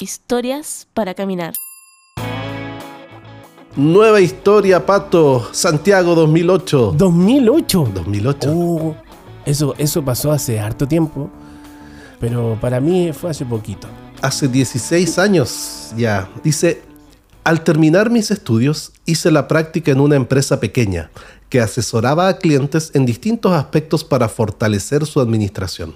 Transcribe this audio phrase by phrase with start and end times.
[0.00, 1.54] Historias para caminar.
[3.74, 5.48] Nueva historia, Pato.
[5.52, 6.94] Santiago 2008.
[6.96, 7.90] 2008.
[7.94, 8.52] 2008.
[8.52, 8.94] Uh,
[9.44, 11.28] eso, eso pasó hace harto tiempo,
[12.20, 13.88] pero para mí fue hace poquito.
[14.22, 16.30] Hace 16 años ya.
[16.44, 16.80] Dice,
[17.42, 21.10] al terminar mis estudios, hice la práctica en una empresa pequeña
[21.48, 25.94] que asesoraba a clientes en distintos aspectos para fortalecer su administración.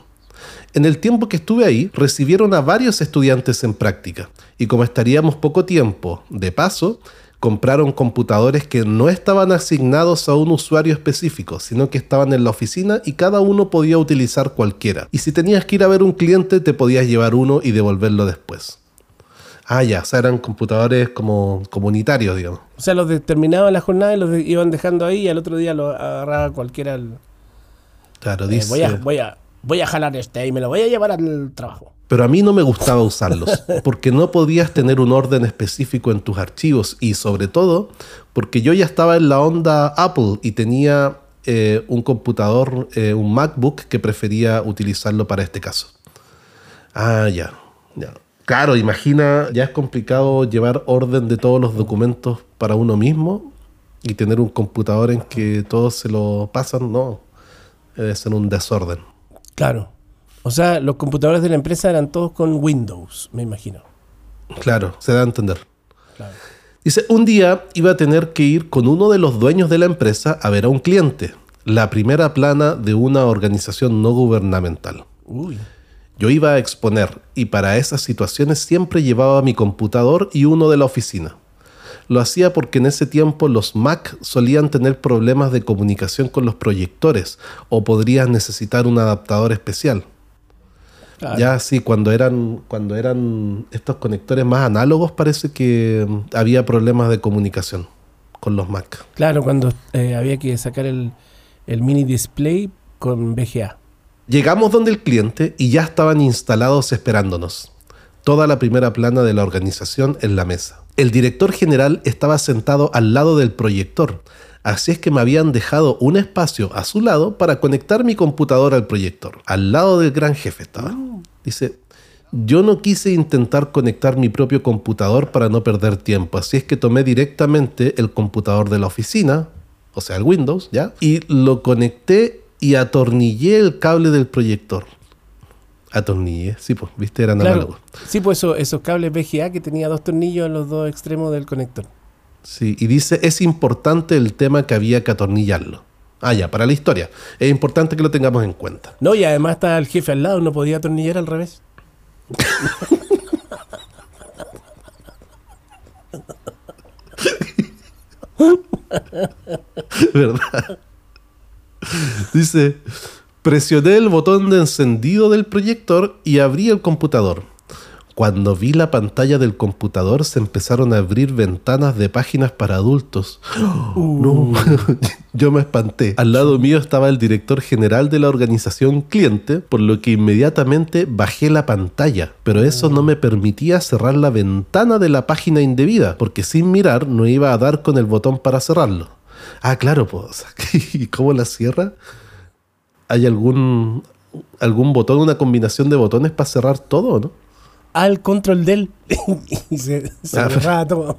[0.74, 5.36] En el tiempo que estuve ahí, recibieron a varios estudiantes en práctica, y como estaríamos
[5.36, 6.98] poco tiempo, de paso,
[7.40, 12.50] compraron computadores que no estaban asignados a un usuario específico, sino que estaban en la
[12.50, 15.08] oficina y cada uno podía utilizar cualquiera.
[15.10, 18.26] Y si tenías que ir a ver un cliente, te podías llevar uno y devolverlo
[18.26, 18.78] después.
[19.66, 22.60] Ah, ya, o sea, eran computadores como comunitarios, digamos.
[22.76, 25.56] O sea, los terminaban la jornada y los de- iban dejando ahí y al otro
[25.56, 26.94] día lo agarraba cualquiera.
[26.94, 27.18] al-
[28.20, 28.68] Claro, eh, dice.
[28.68, 31.52] voy, a, voy, a, voy a jalar este y me lo voy a llevar al
[31.54, 31.92] trabajo.
[32.08, 36.20] Pero a mí no me gustaba usarlos, porque no podías tener un orden específico en
[36.20, 37.90] tus archivos y sobre todo
[38.32, 43.32] porque yo ya estaba en la onda Apple y tenía eh, un computador, eh, un
[43.32, 45.88] MacBook que prefería utilizarlo para este caso.
[46.94, 47.54] Ah, ya,
[47.96, 48.12] ya.
[48.44, 53.52] Claro, imagina, ya es complicado llevar orden de todos los documentos para uno mismo
[54.02, 57.20] y tener un computador en que todos se lo pasan, no,
[57.96, 59.11] debe ser un desorden.
[59.54, 59.90] Claro.
[60.42, 63.82] O sea, los computadores de la empresa eran todos con Windows, me imagino.
[64.60, 65.58] Claro, se da a entender.
[66.16, 66.34] Claro.
[66.84, 69.86] Dice, un día iba a tener que ir con uno de los dueños de la
[69.86, 75.04] empresa a ver a un cliente, la primera plana de una organización no gubernamental.
[75.24, 75.58] Uy.
[76.18, 80.76] Yo iba a exponer y para esas situaciones siempre llevaba mi computador y uno de
[80.76, 81.36] la oficina.
[82.08, 86.54] Lo hacía porque en ese tiempo los Mac solían tener problemas de comunicación con los
[86.56, 90.04] proyectores o podrías necesitar un adaptador especial.
[91.18, 91.38] Claro.
[91.38, 97.10] Ya sí, cuando eran, cuando eran estos conectores más análogos parece que mm, había problemas
[97.10, 97.86] de comunicación
[98.40, 99.04] con los Mac.
[99.14, 101.12] Claro, cuando eh, había que sacar el,
[101.66, 103.78] el mini display con VGA.
[104.26, 107.71] Llegamos donde el cliente y ya estaban instalados esperándonos.
[108.24, 110.84] Toda la primera plana de la organización en la mesa.
[110.96, 114.22] El director general estaba sentado al lado del proyector,
[114.62, 118.76] así es que me habían dejado un espacio a su lado para conectar mi computadora
[118.76, 119.40] al proyector.
[119.46, 120.96] Al lado del gran jefe estaba.
[121.42, 121.80] Dice,
[122.30, 126.76] yo no quise intentar conectar mi propio computador para no perder tiempo, así es que
[126.76, 129.48] tomé directamente el computador de la oficina,
[129.94, 130.94] o sea, el Windows, ¿ya?
[131.00, 134.86] Y lo conecté y atornillé el cable del proyector.
[135.92, 137.54] Atornillé, sí, pues, viste, eran Claro.
[137.54, 137.80] análogos.
[138.08, 141.46] Sí, pues eso- esos cables VGA que tenía dos tornillos en los dos extremos del
[141.46, 141.84] conector.
[142.42, 145.84] Sí, y dice, es importante el tema que había que atornillarlo.
[146.20, 147.10] Ah, ya, para la historia.
[147.38, 148.96] Es importante que lo tengamos en cuenta.
[149.00, 151.60] No, y además estaba el jefe al lado, no podía atornillar al revés.
[160.14, 160.78] ¿Verdad?
[162.32, 162.76] Dice,
[163.42, 167.42] presioné el botón de encendido del proyector y abrí el computador.
[168.14, 173.40] Cuando vi la pantalla del computador se empezaron a abrir ventanas de páginas para adultos.
[173.94, 174.52] No,
[175.32, 176.14] yo me espanté.
[176.16, 181.06] Al lado mío estaba el director general de la organización cliente, por lo que inmediatamente
[181.08, 182.32] bajé la pantalla.
[182.42, 187.08] Pero eso no me permitía cerrar la ventana de la página indebida, porque sin mirar
[187.08, 189.08] no iba a dar con el botón para cerrarlo.
[189.60, 190.44] Ah, claro, pues.
[190.94, 191.94] ¿Y cómo la cierra?
[193.12, 194.02] ¿Hay algún,
[194.58, 197.30] algún botón, una combinación de botones para cerrar todo, no?
[197.92, 198.90] Al control del.
[199.70, 201.18] y se, se Ah, cerraba todo.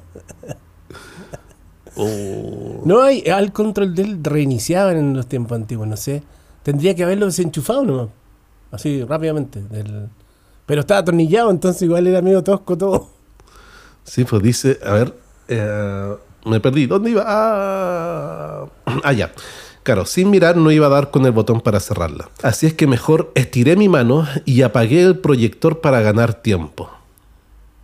[2.86, 3.22] No hay.
[3.30, 6.24] Al control del reiniciaban en los tiempos antiguos, no sé.
[6.64, 8.08] Tendría que haberlo desenchufado nomás.
[8.72, 9.62] Así, rápidamente.
[9.62, 10.10] del-
[10.66, 13.10] Pero estaba atornillado, entonces igual era medio tosco todo.
[14.04, 15.14] Sí, pues dice, a ver,
[15.48, 16.16] eh,
[16.46, 16.88] me perdí.
[16.88, 17.24] ¿Dónde iba?
[17.28, 18.66] Ah,
[19.04, 19.32] ah, ya.
[19.84, 22.30] Claro, sin mirar no iba a dar con el botón para cerrarla.
[22.42, 26.90] Así es que mejor estiré mi mano y apagué el proyector para ganar tiempo.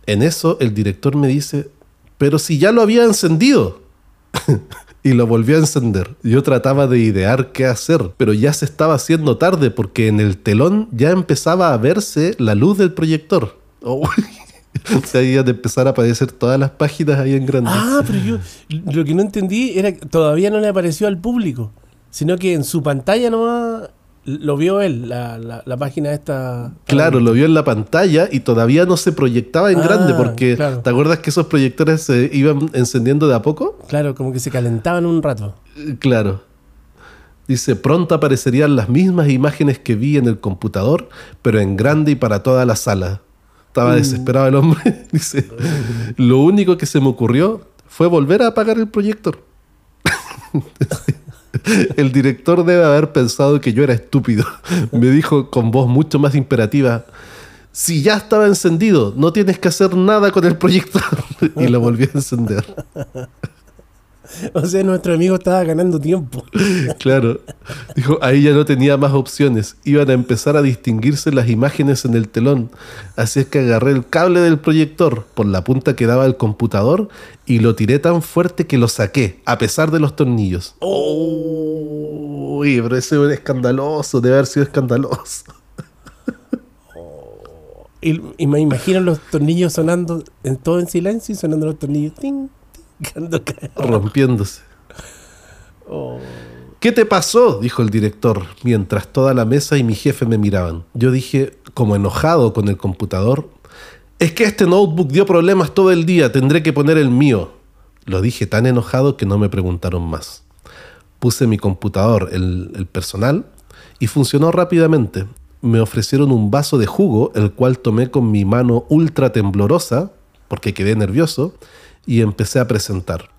[0.06, 1.68] En eso el director me dice,
[2.16, 3.80] pero si ya lo había encendido.
[5.02, 6.16] y lo volvió a encender.
[6.22, 10.36] Yo trataba de idear qué hacer, pero ya se estaba haciendo tarde porque en el
[10.36, 13.58] telón ya empezaba a verse la luz del proyector.
[15.04, 17.70] Sea, iban a empezar a aparecer todas las páginas ahí en grande.
[17.72, 18.38] Ah, pero yo
[18.70, 21.72] lo que no entendí era que todavía no le apareció al público,
[22.10, 23.90] sino que en su pantalla nomás
[24.26, 26.72] lo vio él, la, la, la página esta.
[26.86, 30.56] Claro, lo vio en la pantalla y todavía no se proyectaba en Ah, grande porque
[30.56, 30.80] claro.
[30.80, 33.78] ¿te acuerdas que esos proyectores se iban encendiendo de a poco?
[33.88, 35.54] Claro, como que se calentaban un rato.
[35.76, 36.42] Eh, Claro.
[37.48, 41.08] Dice, pronto aparecerían las mismas imágenes que vi en el computador,
[41.42, 43.22] pero en grande y para toda la sala.
[43.66, 45.06] Estaba desesperado el hombre.
[45.12, 45.48] Dice,
[46.16, 49.42] lo único que se me ocurrió fue volver a apagar el proyector.
[51.96, 54.44] El director debe haber pensado que yo era estúpido.
[54.92, 57.04] Me dijo con voz mucho más imperativa,
[57.72, 61.02] si ya estaba encendido, no tienes que hacer nada con el proyector.
[61.56, 62.64] Y lo volví a encender.
[64.54, 66.44] O sea, nuestro amigo estaba ganando tiempo.
[66.98, 67.40] Claro.
[67.94, 69.76] Dijo, ahí ya no tenía más opciones.
[69.84, 72.70] Iban a empezar a distinguirse las imágenes en el telón.
[73.16, 77.08] Así es que agarré el cable del proyector por la punta que daba el computador
[77.46, 80.74] y lo tiré tan fuerte que lo saqué, a pesar de los tornillos.
[80.80, 85.44] Uy, pero ese era escandaloso, debe haber sido escandaloso.
[88.02, 92.14] Y, y me imagino los tornillos sonando en todo en silencio y sonando los tornillos.
[92.14, 92.48] Ting.
[93.76, 94.62] Rompiéndose.
[95.88, 96.18] Oh.
[96.80, 97.60] ¿Qué te pasó?
[97.60, 100.84] dijo el director, mientras toda la mesa y mi jefe me miraban.
[100.94, 103.50] Yo dije, como enojado con el computador,
[104.18, 107.50] es que este notebook dio problemas todo el día, tendré que poner el mío.
[108.06, 110.42] Lo dije tan enojado que no me preguntaron más.
[111.18, 113.44] Puse mi computador, el, el personal,
[113.98, 115.26] y funcionó rápidamente.
[115.60, 120.12] Me ofrecieron un vaso de jugo, el cual tomé con mi mano ultra temblorosa,
[120.48, 121.54] porque quedé nervioso,
[122.06, 123.30] y empecé a presentar.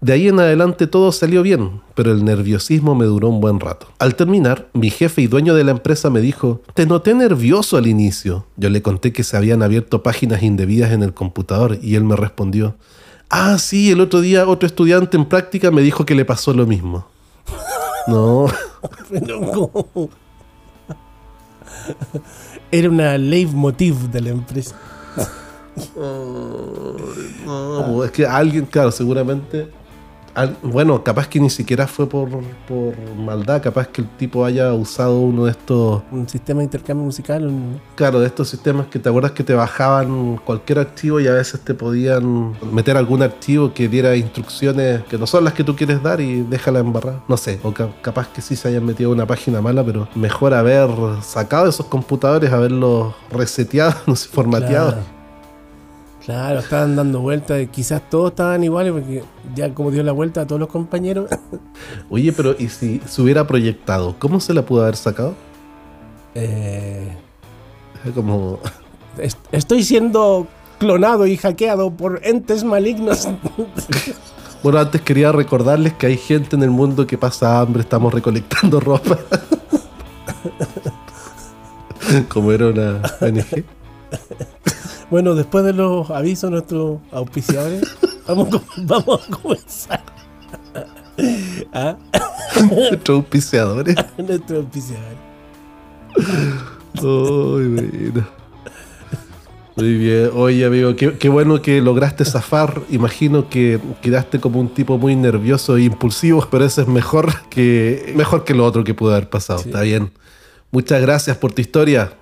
[0.00, 3.86] De ahí en adelante todo salió bien, pero el nerviosismo me duró un buen rato.
[3.98, 7.86] Al terminar, mi jefe y dueño de la empresa me dijo, te noté nervioso al
[7.86, 8.44] inicio.
[8.58, 12.16] Yo le conté que se habían abierto páginas indebidas en el computador y él me
[12.16, 12.76] respondió,
[13.30, 16.66] ah, sí, el otro día otro estudiante en práctica me dijo que le pasó lo
[16.66, 17.06] mismo.
[18.06, 18.44] No.
[22.70, 24.78] Era una leitmotiv de la empresa.
[27.46, 29.68] no, es que alguien, claro, seguramente...
[30.34, 32.28] al- bueno, capaz que ni siquiera fue por,
[32.66, 37.04] por maldad, capaz que el tipo haya usado uno de estos Un sistema de intercambio
[37.04, 37.46] musical.
[37.46, 41.32] un- Claro, de estos sistemas que te acuerdas que te bajaban cualquier archivo y a
[41.34, 45.76] veces te podían meter algún archivo que diera instrucciones que no son las que tú
[45.76, 47.20] quieres dar y déjala embarrar.
[47.28, 50.52] No sé, o ca- capaz que sí se hayan metido una página mala, pero mejor
[50.54, 50.90] haber
[51.22, 54.90] sacado esos computadores, haberlos reseteado, no sé, formateado.
[54.94, 55.13] Claro.
[56.24, 57.66] Claro, estaban dando vueltas.
[57.70, 59.22] Quizás todos estaban iguales porque
[59.54, 61.28] ya como dio la vuelta a todos los compañeros.
[62.10, 64.16] Oye, pero ¿y si se hubiera proyectado?
[64.18, 65.34] ¿Cómo se la pudo haber sacado?
[66.34, 67.14] eh,
[68.14, 68.58] Como...
[69.18, 70.46] est- estoy siendo
[70.78, 73.28] clonado y hackeado por entes malignos.
[74.62, 78.80] Bueno, antes quería recordarles que hay gente en el mundo que pasa hambre, estamos recolectando
[78.80, 79.18] ropa.
[82.30, 83.62] Como era una ONG.
[85.10, 87.82] Bueno, después de los avisos nuestros auspiciadores,
[88.26, 90.02] vamos, a comenzar.
[91.72, 91.96] ¿Ah?
[92.70, 93.96] Nuestros auspiciadores.
[94.18, 95.18] Nuestros auspiciadores.
[96.16, 98.26] Ay, bueno.
[99.76, 100.30] Muy bien.
[100.34, 102.82] Oye, amigo, qué, qué bueno que lograste zafar.
[102.90, 108.12] Imagino que quedaste como un tipo muy nervioso e impulsivo, pero eso es mejor que,
[108.16, 109.58] mejor que lo otro que pudo haber pasado.
[109.58, 109.70] Sí.
[109.70, 110.12] Está bien.
[110.70, 112.12] Muchas gracias por tu historia.